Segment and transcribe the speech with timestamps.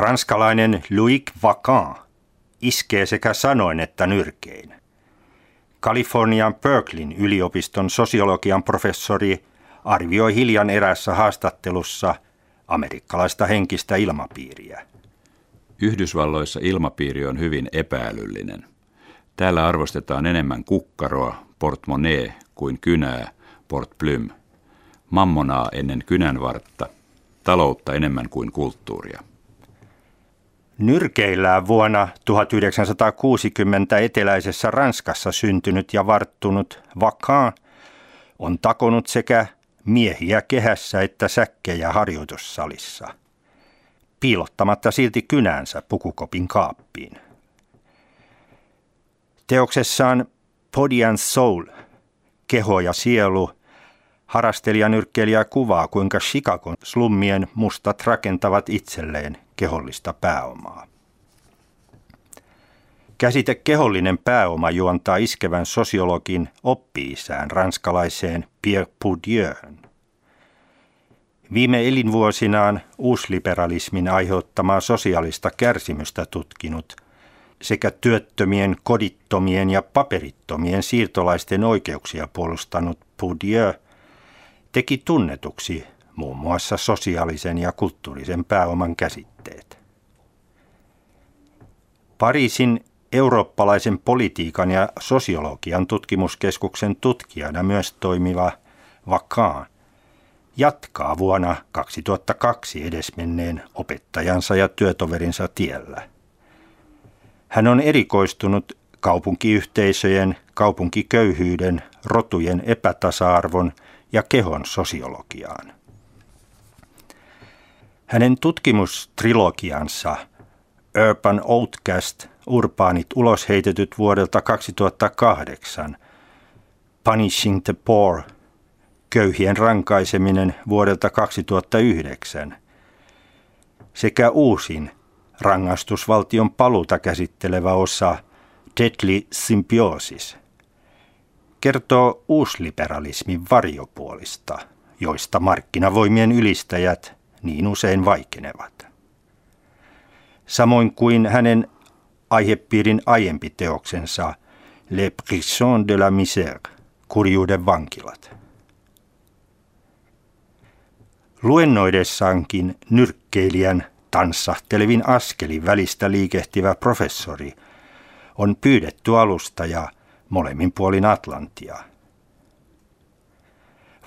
[0.00, 1.94] Ranskalainen Louis Vacan
[2.60, 4.74] iskee sekä sanoin että nyrkein.
[5.80, 9.44] Kalifornian Berkeleyn yliopiston sosiologian professori
[9.84, 12.14] arvioi hiljan erässä haastattelussa
[12.68, 14.86] amerikkalaista henkistä ilmapiiriä.
[15.82, 18.64] Yhdysvalloissa ilmapiiri on hyvin epäälyllinen.
[19.36, 23.30] Täällä arvostetaan enemmän kukkaroa, portmonee, kuin kynää,
[23.68, 24.28] portplym.
[25.10, 26.88] Mammonaa ennen kynänvartta,
[27.44, 29.29] taloutta enemmän kuin kulttuuria.
[30.80, 37.52] Nyrkeillään vuonna 1960 eteläisessä Ranskassa syntynyt ja varttunut Vacan
[38.38, 39.46] on takonut sekä
[39.84, 43.08] miehiä kehässä että säkkejä harjoitussalissa,
[44.20, 47.12] piilottamatta silti kynänsä pukukopin kaappiin.
[49.46, 50.26] Teoksessaan
[50.76, 51.64] Body and Soul,
[52.48, 53.50] keho ja sielu,
[54.26, 60.86] harastelija nyrkkeilijä kuvaa, kuinka Chicagon slummien mustat rakentavat itselleen kehollista pääomaa.
[63.18, 69.88] Käsite kehollinen pääoma juontaa iskevän sosiologin oppiisään ranskalaiseen Pierre Bourdieu'n.
[71.52, 76.96] Viime elinvuosinaan uusliberalismin aiheuttamaa sosiaalista kärsimystä tutkinut
[77.62, 83.72] sekä työttömien, kodittomien ja paperittomien siirtolaisten oikeuksia puolustanut Bourdieu
[84.72, 85.84] teki tunnetuksi
[86.16, 89.78] muun muassa sosiaalisen ja kulttuurisen pääoman käsitteet.
[92.18, 98.52] Pariisin eurooppalaisen politiikan ja sosiologian tutkimuskeskuksen tutkijana myös toimiva
[99.08, 99.66] Vakaan
[100.56, 106.08] jatkaa vuonna 2002 edesmenneen opettajansa ja työtoverinsa tiellä.
[107.48, 113.72] Hän on erikoistunut kaupunkiyhteisöjen, kaupunkiköyhyyden, rotujen epätasa-arvon
[114.12, 115.72] ja kehon sosiologiaan.
[118.10, 120.16] Hänen tutkimustrilogiansa
[121.08, 125.96] Urban Outcast, urbaanit ulosheitetyt vuodelta 2008,
[127.04, 128.22] Punishing the Poor,
[129.10, 132.56] köyhien rankaiseminen vuodelta 2009,
[133.94, 134.90] sekä uusin
[135.40, 138.18] rangaistusvaltion paluta käsittelevä osa
[138.80, 140.36] Deadly Symbiosis
[141.60, 144.58] kertoo uusliberalismin varjopuolista,
[145.00, 147.12] joista markkinavoimien ylistäjät–
[147.42, 148.86] niin usein vaikenevat.
[150.46, 151.68] Samoin kuin hänen
[152.30, 154.34] aihepiirin aiempi teoksensa
[154.90, 156.70] Le Prison de la Misère,
[157.08, 158.30] kurjuuden vankilat.
[161.42, 167.52] Luennoidessaankin nyrkkeilijän tanssahtelevin askelin välistä liikehtivä professori
[168.38, 169.88] on pyydetty alustaja
[170.28, 171.76] molemmin puolin Atlantia.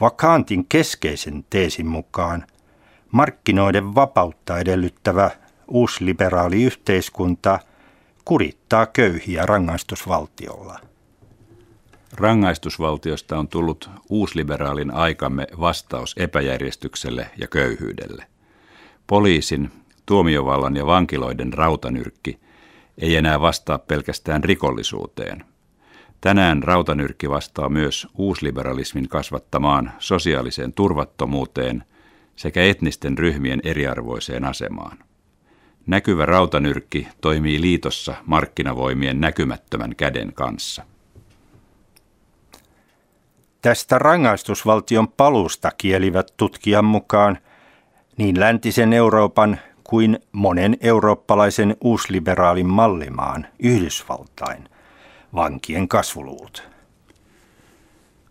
[0.02, 2.48] Vakantin keskeisen teesin mukaan
[3.13, 5.31] markkinoiden vapautta edellyttävä
[5.68, 7.59] uusliberaali yhteiskunta
[8.25, 10.79] kurittaa köyhiä rangaistusvaltiolla.
[12.13, 18.25] Rangaistusvaltiosta on tullut uusliberaalin aikamme vastaus epäjärjestykselle ja köyhyydelle.
[19.07, 19.72] Poliisin,
[20.06, 22.40] tuomiovallan ja vankiloiden rautanyrkki
[22.97, 25.44] ei enää vastaa pelkästään rikollisuuteen.
[26.22, 31.84] Tänään rautanyrkki vastaa myös uusliberalismin kasvattamaan sosiaaliseen turvattomuuteen–
[32.36, 34.98] sekä etnisten ryhmien eriarvoiseen asemaan.
[35.88, 40.84] Näkyvä rautanyrkki toimii liitossa markkinavoimien näkymättömän käden kanssa.
[43.62, 47.38] Tästä rangaistusvaltion palusta kielivät tutkijan mukaan
[48.18, 54.70] niin läntisen Euroopan kuin monen eurooppalaisen uusliberaalin mallimaan Yhdysvaltain
[55.36, 56.73] vankien kasvuluvut.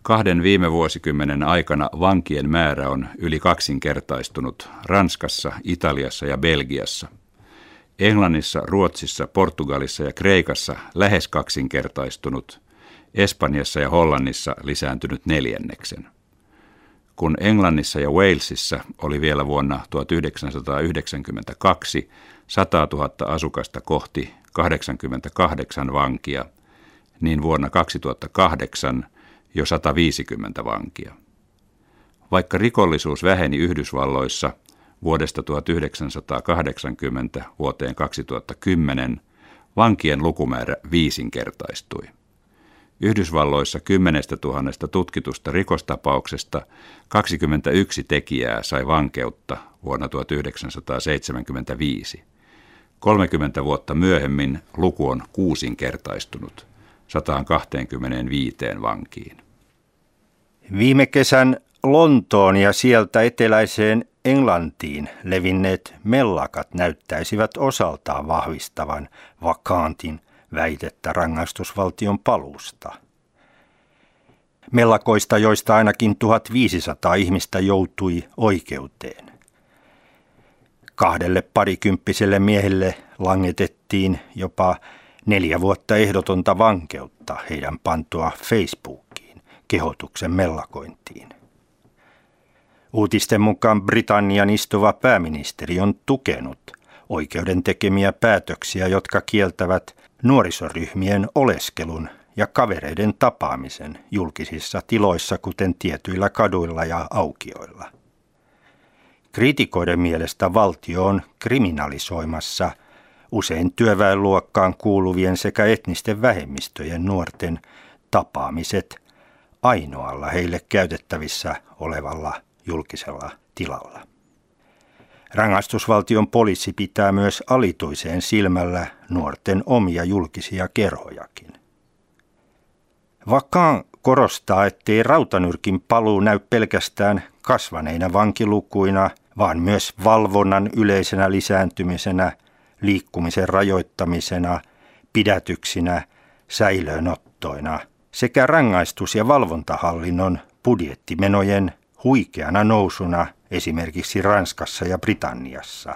[0.03, 7.07] Kahden viime vuosikymmenen aikana vankien määrä on yli kaksinkertaistunut Ranskassa, Italiassa ja Belgiassa.
[7.99, 12.61] Englannissa, Ruotsissa, Portugalissa ja Kreikassa lähes kaksinkertaistunut,
[13.13, 16.07] Espanjassa ja Hollannissa lisääntynyt neljänneksen.
[17.15, 22.09] Kun Englannissa ja Walesissa oli vielä vuonna 1992
[22.47, 26.45] 100 000 asukasta kohti 88 vankia,
[27.21, 29.05] niin vuonna 2008
[29.53, 31.13] jo 150 vankia.
[32.31, 34.53] Vaikka rikollisuus väheni Yhdysvalloissa
[35.03, 39.21] vuodesta 1980 vuoteen 2010,
[39.75, 42.03] vankien lukumäärä viisinkertaistui.
[43.01, 46.61] Yhdysvalloissa 10 000 tutkitusta rikostapauksesta
[47.07, 52.23] 21 tekijää sai vankeutta vuonna 1975.
[52.99, 56.67] 30 vuotta myöhemmin luku on kuusinkertaistunut
[57.07, 59.42] 125 vankiin.
[60.77, 69.09] Viime kesän Lontoon ja sieltä eteläiseen Englantiin levinneet mellakat näyttäisivät osaltaan vahvistavan
[69.43, 70.21] vakaantin
[70.53, 72.91] väitettä rangaistusvaltion paluusta.
[74.71, 79.25] Mellakoista, joista ainakin 1500 ihmistä joutui oikeuteen.
[80.95, 84.75] Kahdelle parikymppiselle miehelle langetettiin jopa
[85.25, 89.22] neljä vuotta ehdotonta vankeutta heidän pantua Facebookiin
[89.67, 91.29] kehotuksen mellakointiin.
[92.93, 96.59] Uutisten mukaan Britannian istuva pääministeri on tukenut
[97.09, 106.85] oikeuden tekemiä päätöksiä, jotka kieltävät nuorisoryhmien oleskelun ja kavereiden tapaamisen julkisissa tiloissa, kuten tietyillä kaduilla
[106.85, 107.85] ja aukioilla.
[109.31, 112.71] Kriitikoiden mielestä valtio on kriminalisoimassa
[113.31, 117.59] usein työväenluokkaan kuuluvien sekä etnisten vähemmistöjen nuorten
[118.11, 119.02] tapaamiset
[119.63, 124.07] ainoalla heille käytettävissä olevalla julkisella tilalla.
[125.33, 131.53] Rangaistusvaltion poliisi pitää myös alituiseen silmällä nuorten omia julkisia kerhojakin.
[133.29, 142.31] Vakaan korostaa, ettei rautanyrkin paluu näy pelkästään kasvaneina vankilukuina, vaan myös valvonnan yleisenä lisääntymisenä,
[142.81, 144.61] liikkumisen rajoittamisena,
[145.13, 146.03] pidätyksinä,
[146.47, 147.79] säilöönottoina
[148.13, 151.71] sekä rangaistus- ja valvontahallinnon budjettimenojen
[152.03, 155.95] huikeana nousuna esimerkiksi Ranskassa ja Britanniassa.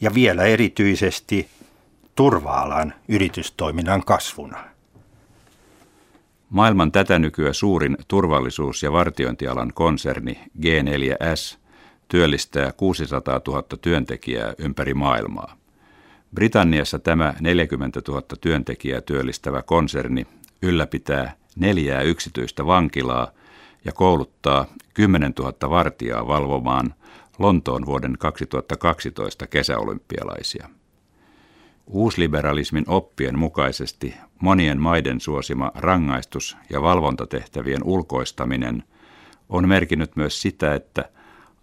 [0.00, 1.48] Ja vielä erityisesti
[2.14, 4.64] turvaalan yritystoiminnan kasvuna.
[6.50, 11.58] Maailman tätä nykyä suurin turvallisuus- ja vartiointialan konserni G4S
[12.08, 15.56] työllistää 600 000 työntekijää ympäri maailmaa.
[16.34, 20.26] Britanniassa tämä 40 000 työntekijää työllistävä konserni
[20.62, 23.30] ylläpitää neljää yksityistä vankilaa
[23.84, 26.94] ja kouluttaa 10 000 vartijaa valvomaan
[27.38, 30.68] Lontoon vuoden 2012 kesäolympialaisia.
[31.86, 38.82] Uusliberalismin oppien mukaisesti monien maiden suosima rangaistus- ja valvontatehtävien ulkoistaminen
[39.48, 41.08] on merkinnyt myös sitä, että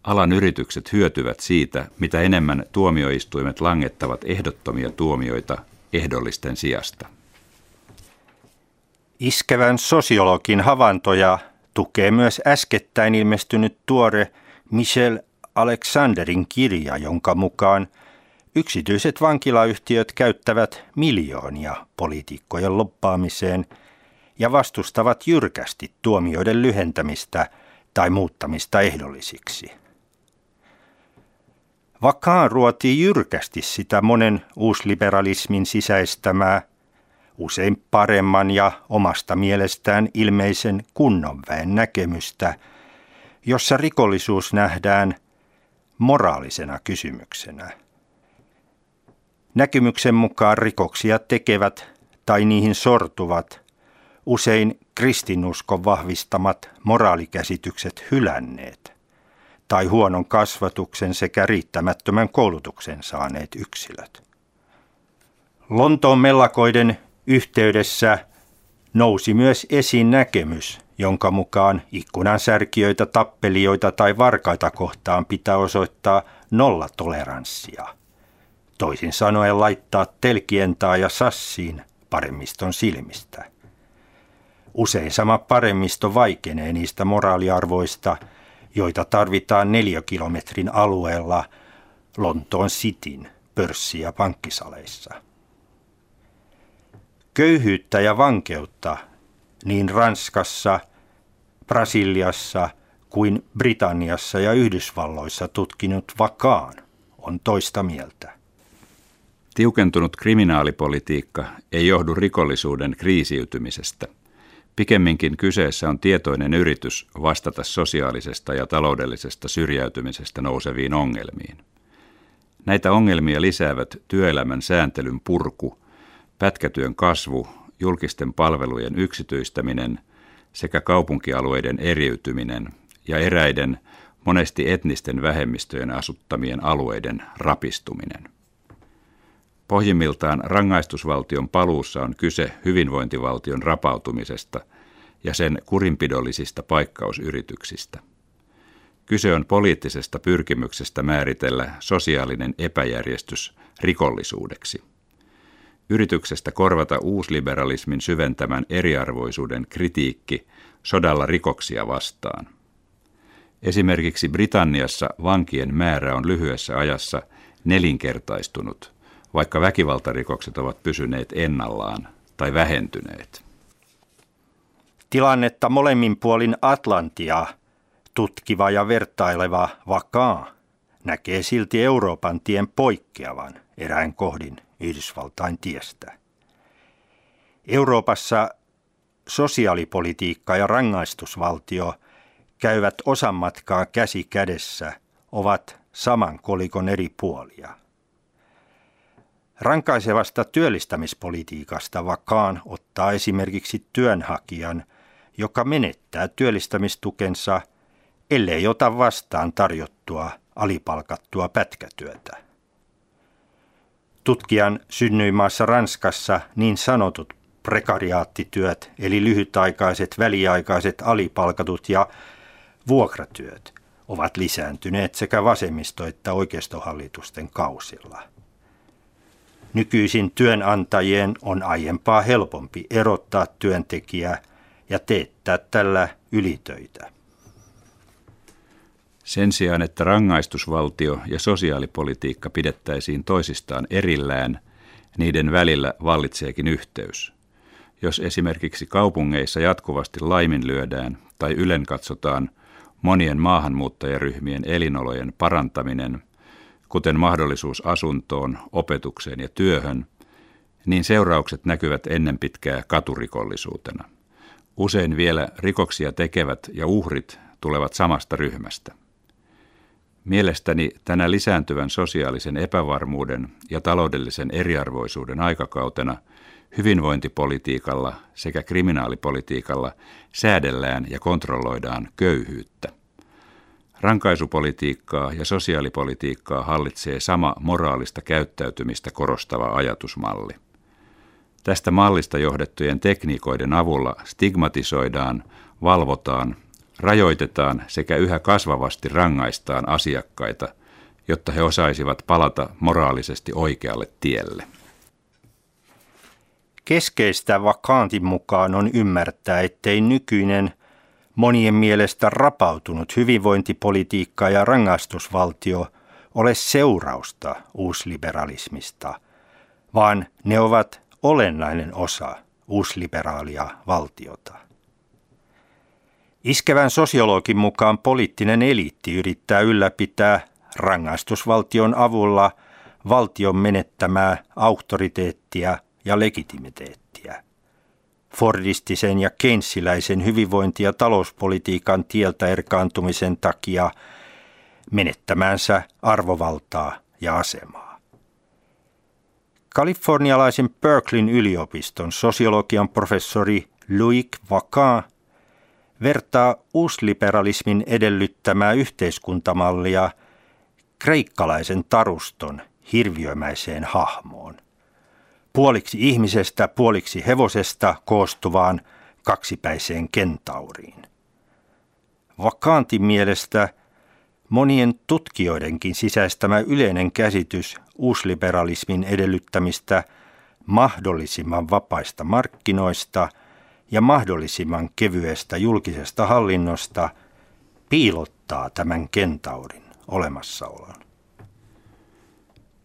[0.03, 5.57] alan yritykset hyötyvät siitä, mitä enemmän tuomioistuimet langettavat ehdottomia tuomioita
[5.93, 7.18] ehdollisten sijasta.
[9.19, 11.39] Iskevän sosiologin havaintoja
[11.73, 14.31] tukee myös äskettäin ilmestynyt tuore
[14.71, 15.19] Michel
[15.55, 17.87] Alexanderin kirja, jonka mukaan
[18.55, 23.65] yksityiset vankilayhtiöt käyttävät miljoonia poliitikkojen loppaamiseen
[24.39, 27.49] ja vastustavat jyrkästi tuomioiden lyhentämistä
[27.93, 29.71] tai muuttamista ehdollisiksi.
[32.01, 36.61] Vakaan ruotii jyrkästi sitä monen uusliberalismin sisäistämää
[37.39, 42.55] usein paremman ja omasta mielestään ilmeisen kunnonväen näkemystä,
[43.45, 45.15] jossa rikollisuus nähdään
[45.97, 47.69] moraalisena kysymyksenä.
[49.53, 51.85] Näkymyksen mukaan rikoksia tekevät
[52.25, 53.61] tai niihin sortuvat
[54.25, 58.93] usein kristinuskon vahvistamat moraalikäsitykset hylänneet
[59.67, 64.23] tai huonon kasvatuksen sekä riittämättömän koulutuksen saaneet yksilöt.
[65.69, 66.97] Lontoon mellakoiden
[67.29, 68.19] yhteydessä
[68.93, 76.21] nousi myös esiin näkemys, jonka mukaan ikkunansärkijöitä, tappelijoita tai varkaita kohtaan pitää osoittaa
[76.51, 77.85] nollatoleranssia.
[78.77, 83.45] Toisin sanoen laittaa telkientaa ja sassiin paremmiston silmistä.
[84.73, 88.17] Usein sama paremmisto vaikenee niistä moraaliarvoista,
[88.75, 91.43] joita tarvitaan neliökilometrin alueella
[92.17, 95.28] Lontoon Cityn pörssi- ja pankkisaleissa.
[97.39, 98.97] Köyhyyttä ja vankeutta
[99.65, 100.79] niin Ranskassa,
[101.67, 102.69] Brasiliassa
[103.09, 106.73] kuin Britanniassa ja Yhdysvalloissa tutkinut vakaan
[107.17, 108.33] on toista mieltä.
[109.53, 114.07] Tiukentunut kriminaalipolitiikka ei johdu rikollisuuden kriisiytymisestä.
[114.75, 121.57] Pikemminkin kyseessä on tietoinen yritys vastata sosiaalisesta ja taloudellisesta syrjäytymisestä nouseviin ongelmiin.
[122.65, 125.77] Näitä ongelmia lisäävät työelämän sääntelyn purku–
[126.39, 127.47] pätkätyön kasvu,
[127.79, 129.99] julkisten palvelujen yksityistäminen
[130.53, 132.67] sekä kaupunkialueiden eriytyminen
[133.07, 133.79] ja eräiden
[134.25, 138.23] monesti etnisten vähemmistöjen asuttamien alueiden rapistuminen.
[139.67, 144.59] Pohjimmiltaan rangaistusvaltion paluussa on kyse hyvinvointivaltion rapautumisesta
[145.23, 147.99] ja sen kurinpidollisista paikkausyrityksistä.
[149.05, 154.83] Kyse on poliittisesta pyrkimyksestä määritellä sosiaalinen epäjärjestys rikollisuudeksi
[155.89, 160.47] yrityksestä korvata uusliberalismin syventämän eriarvoisuuden kritiikki
[160.83, 162.47] sodalla rikoksia vastaan.
[163.63, 167.21] Esimerkiksi Britanniassa vankien määrä on lyhyessä ajassa
[167.63, 168.93] nelinkertaistunut,
[169.33, 173.43] vaikka väkivaltarikokset ovat pysyneet ennallaan tai vähentyneet.
[175.09, 177.45] Tilannetta molemmin puolin Atlantia
[178.13, 180.51] tutkiva ja vertaileva vakaa
[181.03, 186.13] näkee silti Euroopan tien poikkeavan erään kohdin Yhdysvaltain tiestä.
[187.67, 188.49] Euroopassa
[189.27, 191.93] sosiaalipolitiikka ja rangaistusvaltio
[192.57, 194.93] käyvät osan matkaa käsi kädessä,
[195.31, 197.69] ovat saman kolikon eri puolia.
[199.61, 204.83] Rankaisevasta työllistämispolitiikasta vakaan ottaa esimerkiksi työnhakijan,
[205.37, 207.61] joka menettää työllistämistukensa,
[208.31, 212.48] ellei ota vastaan tarjottua alipalkattua pätkätyötä.
[214.29, 217.33] Tutkijan synnyimaassa Ranskassa niin sanotut
[217.63, 222.07] prekariaattityöt, eli lyhytaikaiset, väliaikaiset, alipalkatut ja
[222.87, 223.73] vuokratyöt
[224.07, 228.23] ovat lisääntyneet sekä vasemmisto- että oikeistohallitusten kausilla.
[229.73, 234.37] Nykyisin työnantajien on aiempaa helpompi erottaa työntekijä
[234.89, 237.11] ja teettää tällä ylitöitä.
[239.29, 244.59] Sen sijaan, että rangaistusvaltio ja sosiaalipolitiikka pidettäisiin toisistaan erillään,
[245.17, 247.33] niiden välillä vallitseekin yhteys.
[248.01, 252.49] Jos esimerkiksi kaupungeissa jatkuvasti laiminlyödään tai ylen katsotaan
[253.01, 256.23] monien maahanmuuttajaryhmien elinolojen parantaminen,
[256.87, 260.05] kuten mahdollisuus asuntoon, opetukseen ja työhön,
[260.85, 264.09] niin seuraukset näkyvät ennen pitkää katurikollisuutena.
[264.77, 268.98] Usein vielä rikoksia tekevät ja uhrit tulevat samasta ryhmästä.
[270.29, 276.17] Mielestäni tänä lisääntyvän sosiaalisen epävarmuuden ja taloudellisen eriarvoisuuden aikakautena
[276.77, 279.91] hyvinvointipolitiikalla sekä kriminaalipolitiikalla
[280.33, 282.89] säädellään ja kontrolloidaan köyhyyttä.
[284.01, 290.53] Rankaisupolitiikkaa ja sosiaalipolitiikkaa hallitsee sama moraalista käyttäytymistä korostava ajatusmalli.
[291.63, 295.43] Tästä mallista johdettujen tekniikoiden avulla stigmatisoidaan,
[295.81, 296.55] valvotaan
[296.99, 300.67] rajoitetaan sekä yhä kasvavasti rangaistaan asiakkaita,
[301.27, 304.63] jotta he osaisivat palata moraalisesti oikealle tielle.
[306.85, 310.73] Keskeistä vakaantin mukaan on ymmärtää, ettei nykyinen
[311.35, 315.87] monien mielestä rapautunut hyvinvointipolitiikka ja rangaistusvaltio
[316.35, 319.19] ole seurausta uusliberalismista,
[319.93, 322.35] vaan ne ovat olennainen osa
[322.67, 324.68] uusliberaalia valtiota.
[326.43, 332.51] Iskevän sosiologin mukaan poliittinen eliitti yrittää ylläpitää rangaistusvaltion avulla
[333.09, 337.43] valtion menettämää auktoriteettia ja legitimiteettiä.
[338.35, 343.91] Fordistisen ja Keynesiläisen hyvinvointi- ja talouspolitiikan tieltä erkaantumisen takia
[344.91, 347.99] menettämäänsä arvovaltaa ja asemaa.
[349.75, 353.69] Kalifornialaisen Berkeleyn yliopiston sosiologian professori
[353.99, 355.03] Louis Vacan
[356.03, 360.09] vertaa uusliberalismin edellyttämää yhteiskuntamallia
[360.99, 362.61] kreikkalaisen taruston
[362.93, 364.57] hirviömäiseen hahmoon.
[365.53, 368.81] Puoliksi ihmisestä, puoliksi hevosesta koostuvaan
[369.23, 371.01] kaksipäiseen kentauriin.
[372.37, 373.69] Vakaantin mielestä
[374.49, 380.03] monien tutkijoidenkin sisäistämä yleinen käsitys uusliberalismin edellyttämistä
[380.65, 383.29] mahdollisimman vapaista markkinoista–
[383.91, 387.09] ja mahdollisimman kevyestä julkisesta hallinnosta
[387.89, 390.95] piilottaa tämän kentaurin olemassaolon.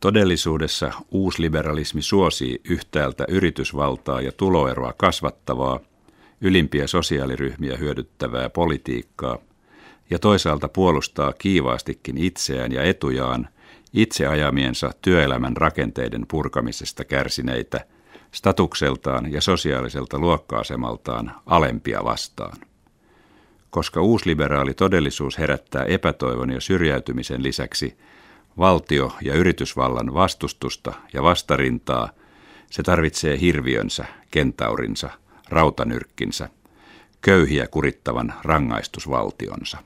[0.01, 5.81] Todellisuudessa uusliberalismi suosii yhtäältä yritysvaltaa ja tuloeroa kasvattavaa,
[6.41, 9.39] ylimpiä sosiaaliryhmiä hyödyttävää politiikkaa
[10.11, 13.49] ja toisaalta puolustaa kiivaastikin itseään ja etujaan
[13.93, 17.81] itse ajamiensa työelämän rakenteiden purkamisesta kärsineitä–
[18.35, 22.57] statukseltaan ja sosiaaliselta luokka-asemaltaan alempia vastaan.
[23.71, 27.99] Koska uusliberaali todellisuus herättää epätoivon ja syrjäytymisen lisäksi
[28.59, 32.09] valtio- ja yritysvallan vastustusta ja vastarintaa,
[32.71, 35.11] se tarvitsee hirviönsä, kentaurinsa,
[35.49, 36.49] rautanyrkkinsä,
[37.21, 39.79] köyhiä kurittavan rangaistusvaltionsa.